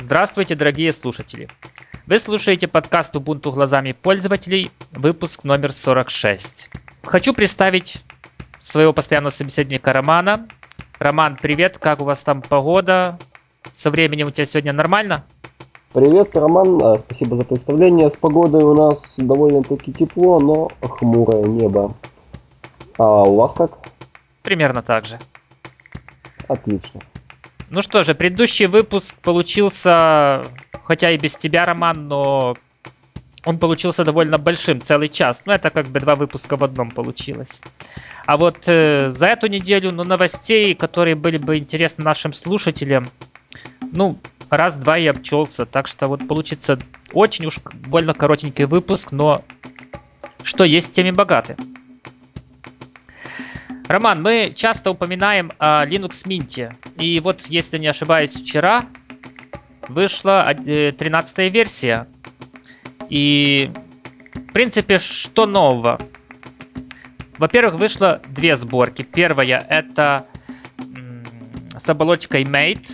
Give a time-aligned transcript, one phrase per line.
[0.00, 1.46] Здравствуйте, дорогие слушатели!
[2.06, 6.70] Вы слушаете подкаст Ubuntu глазами пользователей, выпуск номер 46.
[7.02, 8.02] Хочу представить
[8.62, 10.48] своего постоянного собеседника Романа.
[10.98, 13.18] Роман, привет, как у вас там погода?
[13.74, 15.26] Со временем у тебя сегодня нормально?
[15.92, 18.08] Привет, Роман, а, спасибо за представление.
[18.08, 21.94] С погодой у нас довольно-таки тепло, но хмурое небо.
[22.96, 23.78] А у вас как?
[24.42, 25.18] Примерно так же.
[26.48, 27.00] Отлично.
[27.70, 30.44] Ну что же, предыдущий выпуск получился,
[30.82, 32.56] хотя и без тебя, Роман, но
[33.44, 35.42] он получился довольно большим, целый час.
[35.46, 37.62] Ну, это как бы два выпуска в одном получилось.
[38.26, 43.08] А вот э, за эту неделю, ну, новостей, которые были бы интересны нашим слушателям,
[43.92, 44.18] ну,
[44.50, 45.64] раз-два и обчелся.
[45.64, 46.76] Так что вот получится
[47.12, 49.44] очень уж больно коротенький выпуск, но
[50.42, 51.56] что есть, теми богаты.
[53.90, 56.72] Роман, мы часто упоминаем о Linux Mint.
[56.96, 58.84] И вот, если не ошибаюсь, вчера
[59.88, 62.06] вышла 13 э, версия.
[63.08, 63.68] И,
[64.32, 65.98] в принципе, что нового?
[67.36, 69.02] Во-первых, вышло две сборки.
[69.02, 70.28] Первая это
[71.76, 72.92] с оболочкой Mate.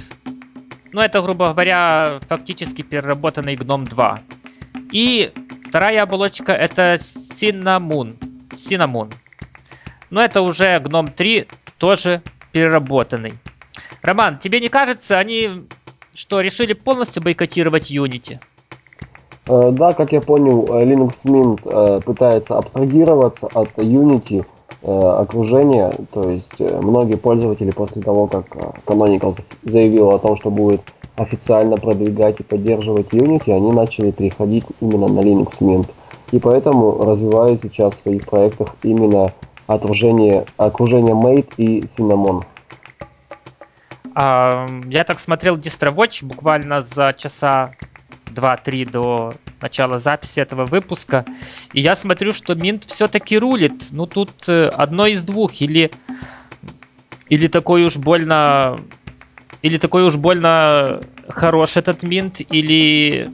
[0.92, 4.18] Ну, это, грубо говоря, фактически переработанный GNOME 2.
[4.92, 5.30] И
[5.68, 8.16] вторая оболочка это Cinnamon.
[8.48, 9.12] Cinnamon.
[10.10, 11.46] Но это уже Гном 3,
[11.78, 13.34] тоже переработанный.
[14.02, 15.66] Роман, тебе не кажется, они
[16.16, 18.38] что, решили полностью бойкотировать Unity?
[19.48, 24.44] Э, да, как я понял, э, Linux Mint э, пытается абстрагироваться от Unity
[24.82, 28.46] окружения, то есть многие пользователи после того, как
[28.84, 30.80] Canonical заявил о том, что будет
[31.16, 35.88] официально продвигать и поддерживать Unity, они начали переходить именно на Linux Mint.
[36.30, 39.32] И поэтому развивают сейчас в своих проектах именно
[39.66, 42.44] окружение, окружение Mate и Cinnamon.
[44.14, 47.72] А, я так смотрел DistroWatch буквально за часа
[48.34, 51.24] 2-3 до начала записи этого выпуска.
[51.72, 53.88] И я смотрю, что Mint все-таки рулит.
[53.90, 55.60] Ну тут э, одно из двух.
[55.60, 55.90] Или,
[57.28, 58.78] или такой уж больно...
[59.62, 63.28] Или такой уж больно хорош этот Mint, или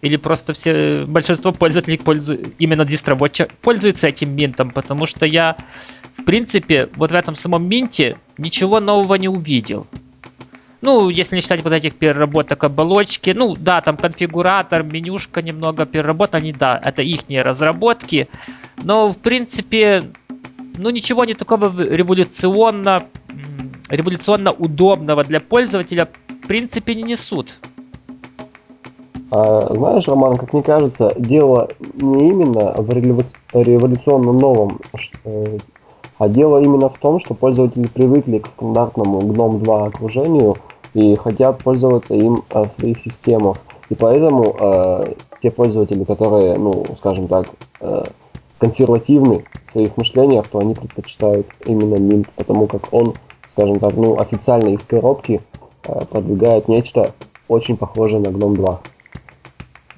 [0.00, 5.56] или просто все большинство пользователей пользуют именно DistroWatch пользуются этим минтом, потому что я,
[6.16, 9.86] в принципе, вот в этом самом минте ничего нового не увидел.
[10.80, 16.38] Ну, если не считать вот этих переработок оболочки, ну да, там конфигуратор, менюшка немного переработана,
[16.38, 18.28] они, да, это их разработки,
[18.84, 20.04] но в принципе,
[20.76, 23.06] ну ничего не такого революционно,
[23.88, 27.58] революционно удобного для пользователя в принципе не несут.
[29.30, 31.68] А, знаешь, Роман, как мне кажется, дело
[32.00, 34.80] не именно в революционно новом,
[35.24, 35.58] э,
[36.18, 40.56] а дело именно в том, что пользователи привыкли к стандартному GNOME 2 окружению
[40.94, 43.58] и хотят пользоваться им э, в своих системах.
[43.90, 45.12] И поэтому э,
[45.42, 47.48] те пользователи, которые, ну, скажем так,
[47.80, 48.04] э,
[48.58, 53.14] консервативны в своих мышлениях, то они предпочитают именно Mint, потому как он,
[53.50, 55.42] скажем так, ну, официально из коробки
[55.84, 57.12] э, продвигает нечто
[57.46, 58.80] очень похожее на GNOME 2.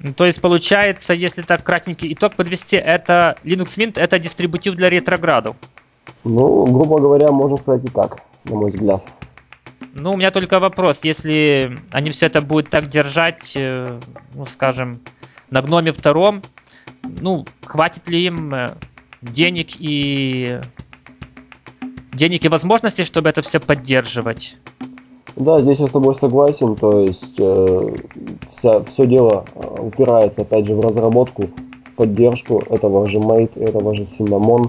[0.03, 4.89] Ну, то есть получается, если так кратенький итог подвести, это Linux Mint это дистрибутив для
[4.89, 5.57] ретроградов.
[6.25, 9.05] Ну, грубо говоря, можно сказать и так, на мой взгляд.
[9.93, 13.99] Ну, у меня только вопрос, если они все это будут так держать, э,
[14.35, 15.01] ну, скажем,
[15.51, 16.43] на гноме втором,
[17.03, 18.75] ну, хватит ли им э,
[19.21, 20.61] денег и
[22.13, 24.57] денег и возможностей, чтобы это все поддерживать?
[25.37, 27.89] Да, здесь я с тобой согласен, то есть э,
[28.51, 31.45] вся, все дело э, упирается опять же в разработку,
[31.85, 34.69] в поддержку этого же Mate, этого же Cinnamon.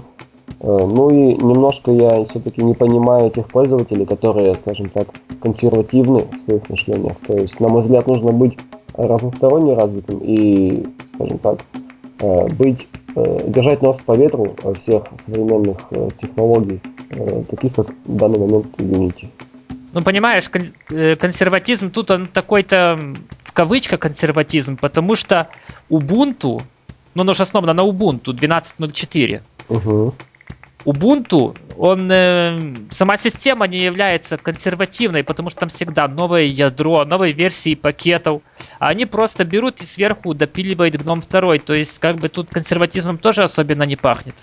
[0.60, 5.08] Э, ну и немножко я все-таки не понимаю тех пользователей, которые, скажем так,
[5.40, 7.16] консервативны в своих мышлениях.
[7.26, 8.56] То есть, на мой взгляд, нужно быть
[8.94, 10.84] разносторонне развитым и,
[11.14, 11.58] скажем так,
[12.20, 16.80] э, быть, э, держать нос по ветру всех современных э, технологий,
[17.50, 19.28] таких как в данный момент Unity.
[19.92, 22.98] Ну, понимаешь, кон- э, консерватизм тут он такой-то
[23.44, 25.48] в кавычках консерватизм, потому что
[25.90, 26.64] Ubuntu,
[27.14, 29.42] ну, оно же основано на Ubuntu 12.04.
[29.68, 30.14] Угу.
[30.86, 37.34] Ubuntu, он, э, сама система не является консервативной, потому что там всегда новое ядро, новые
[37.34, 38.42] версии пакетов.
[38.78, 41.58] А они просто берут и сверху допиливают GNOME 2.
[41.58, 44.34] То есть, как бы тут консерватизмом тоже особенно не пахнет.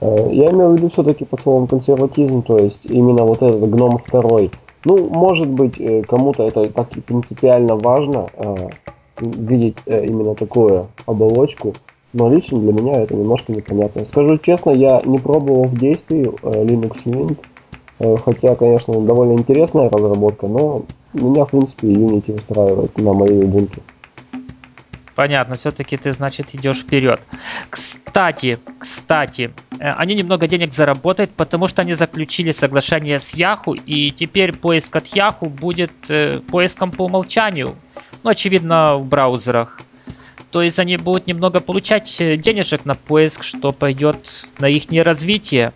[0.00, 3.98] Э, я имею в виду все-таки по словам консерватизм, то есть именно вот этот гном
[3.98, 4.50] второй.
[4.84, 8.68] Ну, может быть, э, кому-то это так и принципиально важно э,
[9.20, 11.74] видеть именно такую оболочку,
[12.14, 14.06] но лично для меня это немножко непонятно.
[14.06, 17.36] Скажу честно, я не пробовал в действии Linux Mint,
[18.24, 23.80] хотя, конечно, довольно интересная разработка, но меня, в принципе, Unity устраивает на моей Ubuntu.
[25.20, 27.20] Понятно, все-таки ты, значит, идешь вперед.
[27.68, 34.12] Кстати, кстати, э, они немного денег заработают, потому что они заключили соглашение с Yahoo, и
[34.12, 37.74] теперь поиск от Yahoo будет э, поиском по умолчанию.
[38.22, 39.82] Ну, очевидно, в браузерах.
[40.50, 45.74] То есть они будут немного получать э, денежек на поиск, что пойдет на их развитие.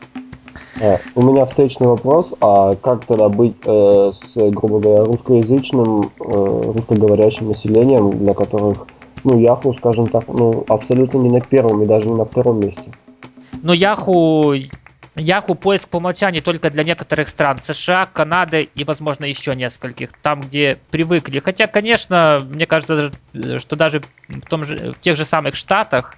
[0.83, 6.73] А, у меня встречный вопрос, а как тогда быть э, с, грубо говоря, русскоязычным, э,
[6.75, 8.87] русскоговорящим населением, для которых,
[9.25, 12.93] ну, Яху, скажем так, ну, абсолютно не на первом и даже не на втором месте?
[13.63, 14.55] Но Яху
[15.17, 17.59] Yahoo поиск по умолчанию только для некоторых стран.
[17.59, 20.13] США, Канады и, возможно, еще нескольких.
[20.23, 21.39] Там, где привыкли.
[21.39, 23.13] Хотя, конечно, мне кажется,
[23.59, 26.17] что даже в, том же, в тех же самых Штатах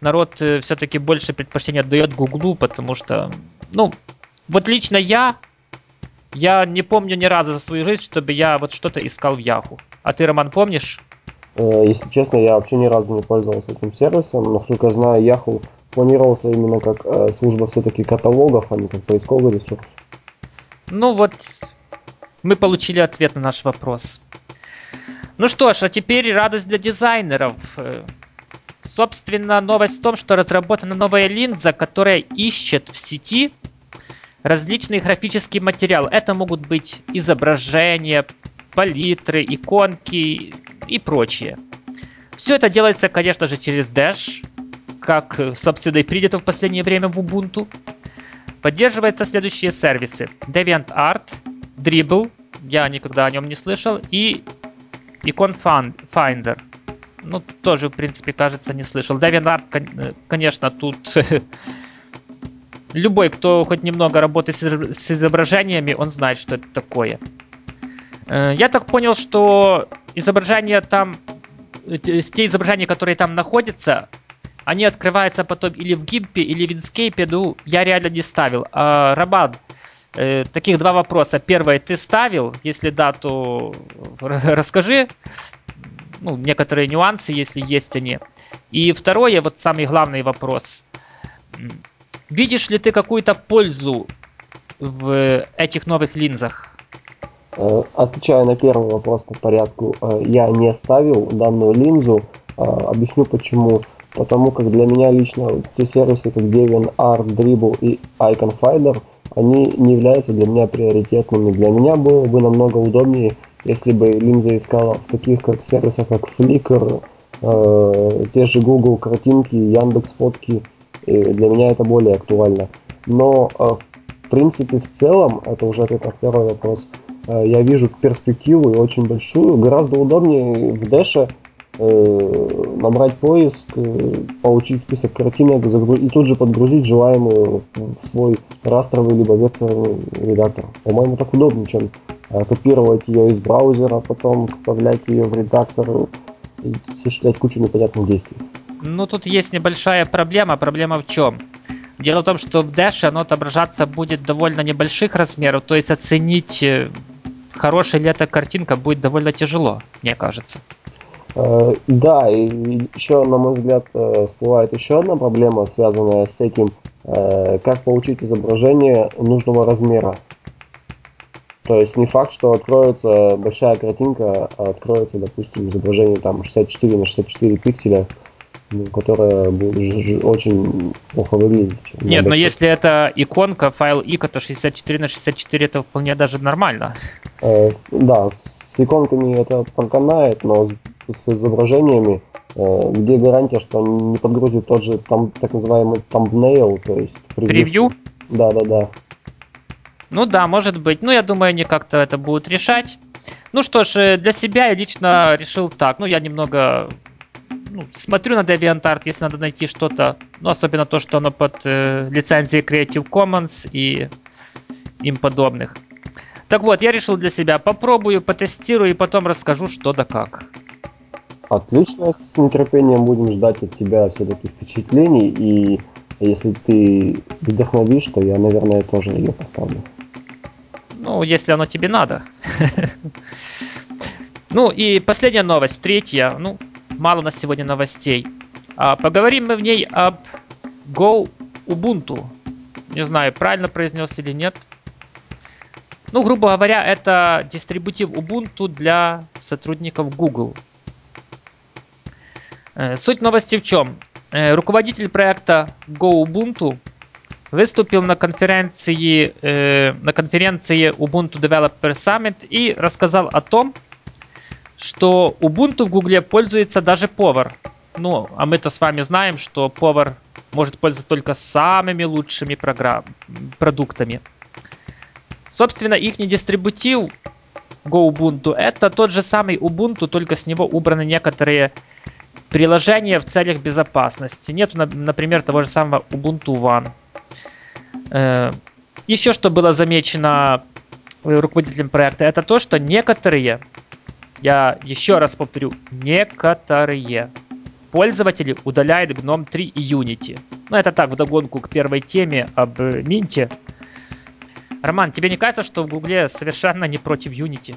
[0.00, 3.30] народ э, все-таки больше предпочтения отдает Гуглу, потому что,
[3.72, 3.92] ну,
[4.48, 5.36] вот лично я,
[6.34, 9.78] я не помню ни разу за свою жизнь, чтобы я вот что-то искал в Яху.
[10.02, 11.00] А ты, Роман, помнишь?
[11.56, 14.52] Э, если честно, я вообще ни разу не пользовался этим сервисом.
[14.52, 19.52] Насколько я знаю, Yahoo планировался именно как э, служба все-таки каталогов, а не как поисковый
[19.52, 19.84] ресурс.
[20.90, 21.32] Ну вот,
[22.42, 24.20] мы получили ответ на наш вопрос.
[25.38, 27.54] Ну что ж, а теперь радость для дизайнеров.
[27.76, 28.02] Э,
[28.80, 33.52] собственно, новость в том, что разработана новая линза, которая ищет в сети
[34.42, 36.06] различный графический материал.
[36.06, 38.26] Это могут быть изображения,
[38.74, 40.54] палитры, иконки
[40.88, 41.58] и прочее.
[42.36, 44.44] Все это делается, конечно же, через Dash,
[45.00, 47.66] как, собственно, и принято в последнее время в Ubuntu.
[48.62, 50.28] Поддерживаются следующие сервисы.
[50.46, 51.34] DeviantArt,
[51.76, 52.30] Dribble,
[52.62, 54.42] я никогда о нем не слышал, и
[55.22, 55.54] Icon
[56.12, 56.58] Finder.
[57.22, 59.18] Ну, тоже, в принципе, кажется, не слышал.
[59.18, 60.96] DeviantArt, конечно, тут
[62.94, 67.18] любой, кто хоть немного работает с изображениями, он знает, что это такое.
[68.26, 71.16] Э, я так понял, что изображения там,
[71.86, 74.08] э, те изображения, которые там находятся,
[74.64, 77.26] они открываются потом или в гимпе, или в инскейпе.
[77.26, 78.66] Ну, я реально не ставил.
[78.72, 79.54] А, Роман,
[80.14, 81.38] э, таких два вопроса.
[81.38, 82.54] Первое, ты ставил?
[82.62, 83.74] Если да, то
[84.20, 85.08] расскажи.
[86.20, 88.18] Ну, некоторые нюансы, если есть они.
[88.70, 90.84] И второе, вот самый главный вопрос.
[92.30, 94.06] Видишь ли ты какую-то пользу
[94.78, 96.73] в этих новых линзах?
[97.56, 102.22] Э, отвечая на первый вопрос по порядку, э, я не ставил данную линзу.
[102.56, 103.80] Э, объясню почему.
[104.14, 108.96] Потому как для меня лично те сервисы, как DeviantArt, Dribble и Icon Finder,
[109.34, 111.50] они не являются для меня приоритетными.
[111.50, 113.32] Для меня было бы намного удобнее,
[113.64, 117.02] если бы линза искала в таких как сервисах, как Flickr,
[118.32, 120.62] те же Google картинки, Яндекс фотки.
[121.04, 122.68] Для меня это более актуально.
[123.06, 126.86] Но в принципе в целом, это уже ответ на второй вопрос,
[127.26, 129.56] я вижу перспективу и очень большую.
[129.56, 131.28] Гораздо удобнее в Dash
[131.76, 139.16] Э, набрать поиск, э, получить список картинок и тут же подгрузить желаемую в свой растровый
[139.16, 140.66] либо векторный редактор.
[140.84, 141.90] По-моему, так удобнее, чем
[142.30, 146.06] э, копировать ее из браузера, потом вставлять ее в редактор
[146.62, 148.36] и осуществлять кучу непонятных действий.
[148.82, 150.56] Ну, тут есть небольшая проблема.
[150.56, 151.38] Проблема в чем?
[151.98, 156.64] Дело в том, что в Dash оно отображаться будет довольно небольших размеров, то есть оценить
[157.56, 160.60] хорошая ли эта картинка будет довольно тяжело, мне кажется.
[161.34, 162.46] Э, да, и
[162.94, 166.68] еще, на мой взгляд, э, всплывает еще одна проблема, связанная с этим,
[167.04, 170.16] э, как получить изображение нужного размера.
[171.64, 177.06] То есть не факт, что откроется большая картинка, а откроется, допустим, изображение там 64 на
[177.06, 178.06] 64 пикселя,
[178.70, 181.78] ну, которое будет очень плохо выглядеть.
[182.02, 186.94] Нет, но если это иконка, файл ика, то 64 на 64 это вполне даже нормально.
[187.40, 190.68] Да, с иконками это проканает, но
[191.12, 192.22] с изображениями,
[192.54, 197.16] э, где гарантия, что они не подгрузят тот же там, так называемый thumbnail, то есть
[197.34, 197.92] превью.
[198.28, 198.88] Да, да, да.
[200.10, 201.02] Ну да, может быть.
[201.02, 202.98] Ну, я думаю, они как-то это будут решать.
[203.52, 205.98] Ну что ж, э, для себя я лично решил так.
[205.98, 206.88] Ну, я немного
[207.70, 212.08] ну, смотрю на DeviantArt, если надо найти что-то, ну, особенно то, что оно под э,
[212.10, 214.08] лицензией Creative Commons и
[215.02, 215.74] им подобных.
[216.48, 220.44] Так вот, я решил для себя, попробую, потестирую и потом расскажу, что да как.
[221.48, 225.80] Отлично, с нетерпением будем ждать от тебя все-таки впечатлений, и
[226.20, 229.82] если ты вдохновишь, то я, наверное, тоже ее поставлю.
[230.98, 232.22] Ну, если оно тебе надо.
[234.50, 236.36] Ну и последняя новость, третья.
[236.38, 236.58] Ну,
[236.90, 238.24] мало на сегодня новостей.
[238.76, 240.18] А, поговорим мы в ней об
[240.92, 241.28] Go
[241.66, 242.22] Ubuntu.
[242.94, 244.54] Не знаю, правильно произнес или нет.
[246.14, 250.54] Ну, грубо говоря, это дистрибутив Ubuntu для сотрудников Google.
[252.76, 253.96] Э, суть новости в чем?
[254.30, 256.78] Э, руководитель проекта Go Ubuntu
[257.50, 263.74] выступил на конференции, э, на конференции Ubuntu Developer Summit и рассказал о том,
[264.78, 267.52] что Ubuntu в Гугле пользуется даже повар.
[267.96, 270.14] Ну, а мы-то с вами знаем, что повар
[270.52, 273.04] может пользоваться только самыми лучшими программ,
[273.58, 274.20] продуктами.
[275.56, 277.10] Собственно, их дистрибутив
[277.84, 281.70] Go Ubuntu это тот же самый Ubuntu, только с него убраны некоторые
[282.50, 284.50] приложения в целях безопасности.
[284.50, 286.88] Нету, например, того же самого Ubuntu One.
[288.10, 288.50] Э,
[289.06, 290.64] еще что было замечено
[291.22, 293.60] руководителем проекта, это то, что некоторые,
[294.42, 297.30] я еще раз повторю, некоторые
[297.92, 300.38] пользователи удаляют GNOME 3 и Unity.
[300.68, 303.48] Ну, это так, вдогонку к первой теме об Минте.
[304.84, 307.74] Роман, тебе не кажется, что в Гугле совершенно не против Unity?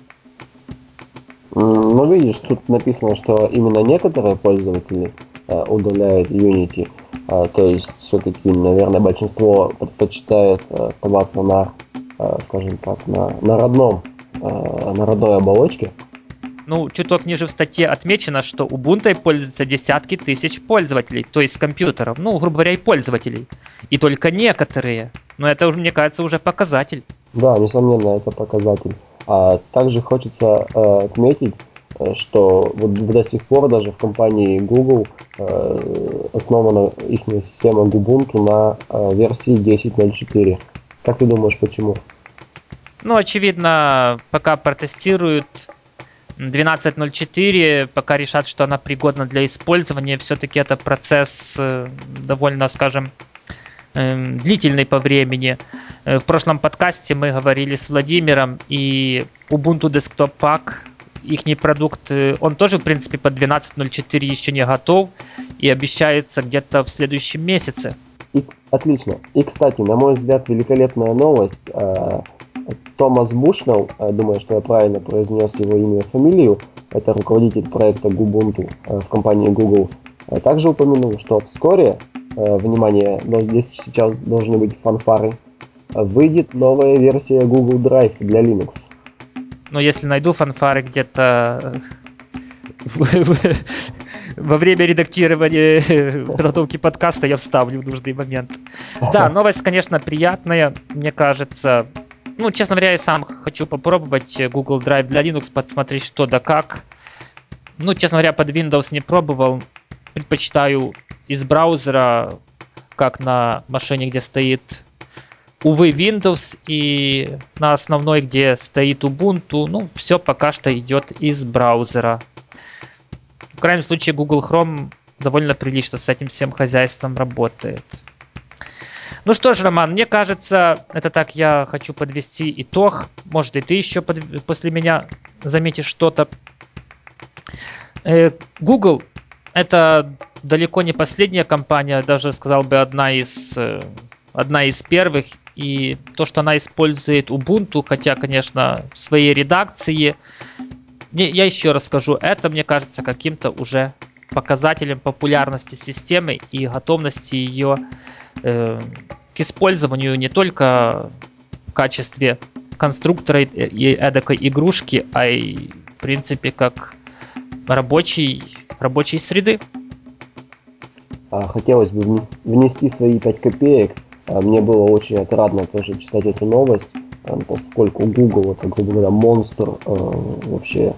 [1.55, 5.13] Ну, видишь, тут написано, что именно некоторые пользователи
[5.47, 6.89] э, удаляют Unity.
[7.29, 11.71] Э, то есть, все-таки, наверное, большинство предпочитает э, оставаться на,
[12.19, 15.91] э, скажем так, на, на родном, э, на родной оболочке.
[16.65, 22.17] Ну, чуток ниже в статье отмечено, что Ubuntu пользуются десятки тысяч пользователей, то есть компьютеров,
[22.17, 23.47] ну, грубо говоря, и пользователей.
[23.89, 25.13] И только некоторые.
[25.37, 27.03] Но это, мне кажется, уже показатель.
[27.33, 28.95] Да, несомненно, это показатель.
[29.27, 31.53] А также хочется э, отметить,
[31.99, 35.05] э, что вот до сих пор даже в компании Google
[35.37, 40.59] э, основана их система Ubuntu на э, версии 10.04.
[41.03, 41.95] Как ты думаешь, почему?
[43.03, 45.69] Ну, очевидно, пока протестируют
[46.37, 51.87] 12.04, пока решат, что она пригодна для использования, все-таки это процесс э,
[52.25, 53.11] довольно, скажем,
[53.97, 55.57] длительный по времени.
[56.05, 60.73] Э, в прошлом подкасте мы говорили с Владимиром и Ubuntu Desktop Pack,
[61.23, 65.09] их продукт, э, он тоже, в принципе, по 12.04 еще не готов
[65.59, 67.95] и обещается где-то в следующем месяце.
[68.33, 69.15] И, отлично.
[69.33, 71.59] И, кстати, на мой взгляд, великолепная новость.
[71.73, 72.21] Э,
[72.97, 76.59] Томас Бушнелл, думаю, что я правильно произнес его имя и фамилию,
[76.91, 79.89] это руководитель проекта Ubuntu в компании Google,
[80.43, 81.97] также упомянул, что вскоре
[82.37, 85.33] внимание, но здесь сейчас должны быть фанфары.
[85.89, 88.75] Выйдет новая версия Google Drive для Linux.
[89.71, 91.73] Но если найду фанфары где-то
[92.95, 93.23] э,
[94.37, 98.51] во время редактирования э, подготовки подкаста я вставлю в нужный момент.
[99.11, 101.87] Да, новость, конечно, приятная, мне кажется.
[102.37, 106.83] Ну, честно говоря, я сам хочу попробовать Google Drive для Linux, посмотреть что да как.
[107.79, 109.61] Ну, честно говоря, под Windows не пробовал.
[110.13, 110.93] Предпочитаю
[111.27, 112.39] из браузера,
[112.95, 114.83] как на машине, где стоит,
[115.63, 122.21] увы, Windows, и на основной, где стоит Ubuntu, ну, все пока что идет из браузера.
[123.53, 127.83] В крайнем случае, Google Chrome довольно прилично с этим всем хозяйством работает.
[129.25, 133.09] Ну что ж, Роман, мне кажется, это так я хочу подвести итог.
[133.25, 135.05] Может и ты еще под, после меня
[135.43, 136.29] заметишь что-то.
[138.05, 138.31] Э,
[138.61, 139.03] Google
[139.57, 143.81] это далеко не последняя компания, даже сказал бы одна из, э,
[144.33, 145.25] одна из первых.
[145.55, 150.15] И то, что она использует Ubuntu, хотя, конечно, в своей редакции,
[151.11, 153.93] я еще раз скажу, это, мне кажется, каким-то уже
[154.29, 157.77] показателем популярности системы и готовности ее
[158.43, 158.79] э,
[159.33, 161.09] к использованию не только
[161.65, 162.37] в качестве
[162.77, 166.93] конструктора и эдакой игрушки, а и в принципе как
[167.67, 168.43] рабочий,
[168.79, 169.59] рабочей среды.
[171.29, 173.91] А, хотелось бы внести свои 5 копеек.
[174.27, 176.91] А, мне было очень отрадно тоже читать эту новость,
[177.25, 180.93] а, поскольку Google это, грубо говоря, монстр вообще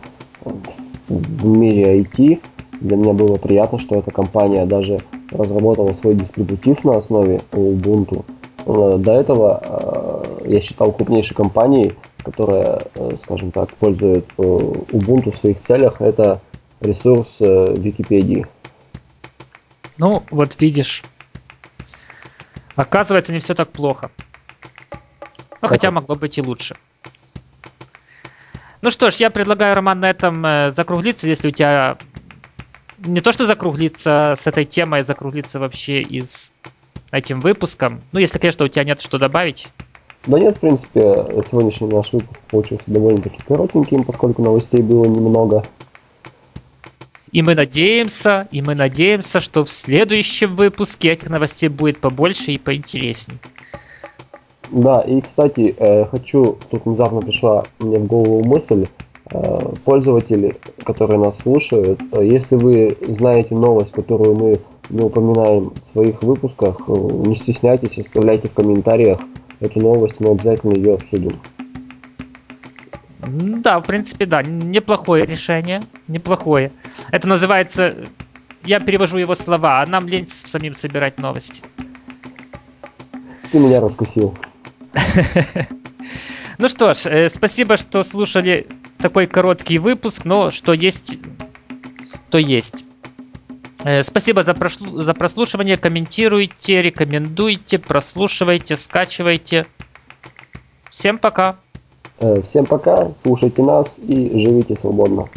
[1.07, 2.39] в мире IT.
[2.81, 4.99] Для меня было приятно, что эта компания даже
[5.31, 8.23] разработала свой дистрибутив на основе Ubuntu.
[8.65, 11.93] До этого я считал крупнейшей компанией,
[12.23, 12.83] которая,
[13.21, 16.41] скажем так, пользует Ubuntu в своих целях, это
[16.81, 18.47] ресурс э, Википедии.
[19.97, 21.03] Ну, вот видишь.
[22.75, 24.11] Оказывается, не все так плохо.
[25.61, 26.77] Ну, хотя могло быть и лучше.
[28.81, 31.97] Ну что ж, я предлагаю, Роман, на этом э, закруглиться, если у тебя
[33.05, 36.51] не то что закруглиться с этой темой, закруглиться вообще из
[37.11, 38.01] этим выпуском.
[38.13, 39.67] Ну, если, конечно, у тебя нет что добавить.
[40.27, 41.01] Да нет, в принципе,
[41.49, 45.63] сегодняшний наш выпуск получился довольно-таки коротеньким, поскольку новостей было немного.
[47.31, 52.57] И мы надеемся, и мы надеемся, что в следующем выпуске этих новостей будет побольше и
[52.57, 53.37] поинтересней.
[54.71, 58.85] Да, и, кстати, э, хочу, тут внезапно пришла мне в голову мысль,
[59.31, 64.59] э, пользователи, которые нас слушают, э, если вы знаете новость, которую мы
[64.89, 69.19] не упоминаем в своих выпусках, не стесняйтесь, оставляйте в комментариях
[69.59, 71.33] эту новость, мы обязательно ее обсудим.
[73.69, 76.71] Да, в принципе, да, неплохое решение, неплохое.
[77.11, 77.97] Это называется,
[78.63, 81.61] я перевожу его слова, а нам лень самим собирать новости.
[83.51, 84.35] Ты меня раскусил.
[86.57, 91.19] Ну что ж, э, спасибо, что слушали такой короткий выпуск, но что есть,
[92.31, 92.83] то есть.
[93.85, 95.77] Э, спасибо за, прошлу, за прослушивание.
[95.77, 99.67] Комментируйте, рекомендуйте, прослушивайте, скачивайте.
[100.89, 101.59] Всем пока.
[102.21, 105.27] Э, всем пока, слушайте нас и живите свободно.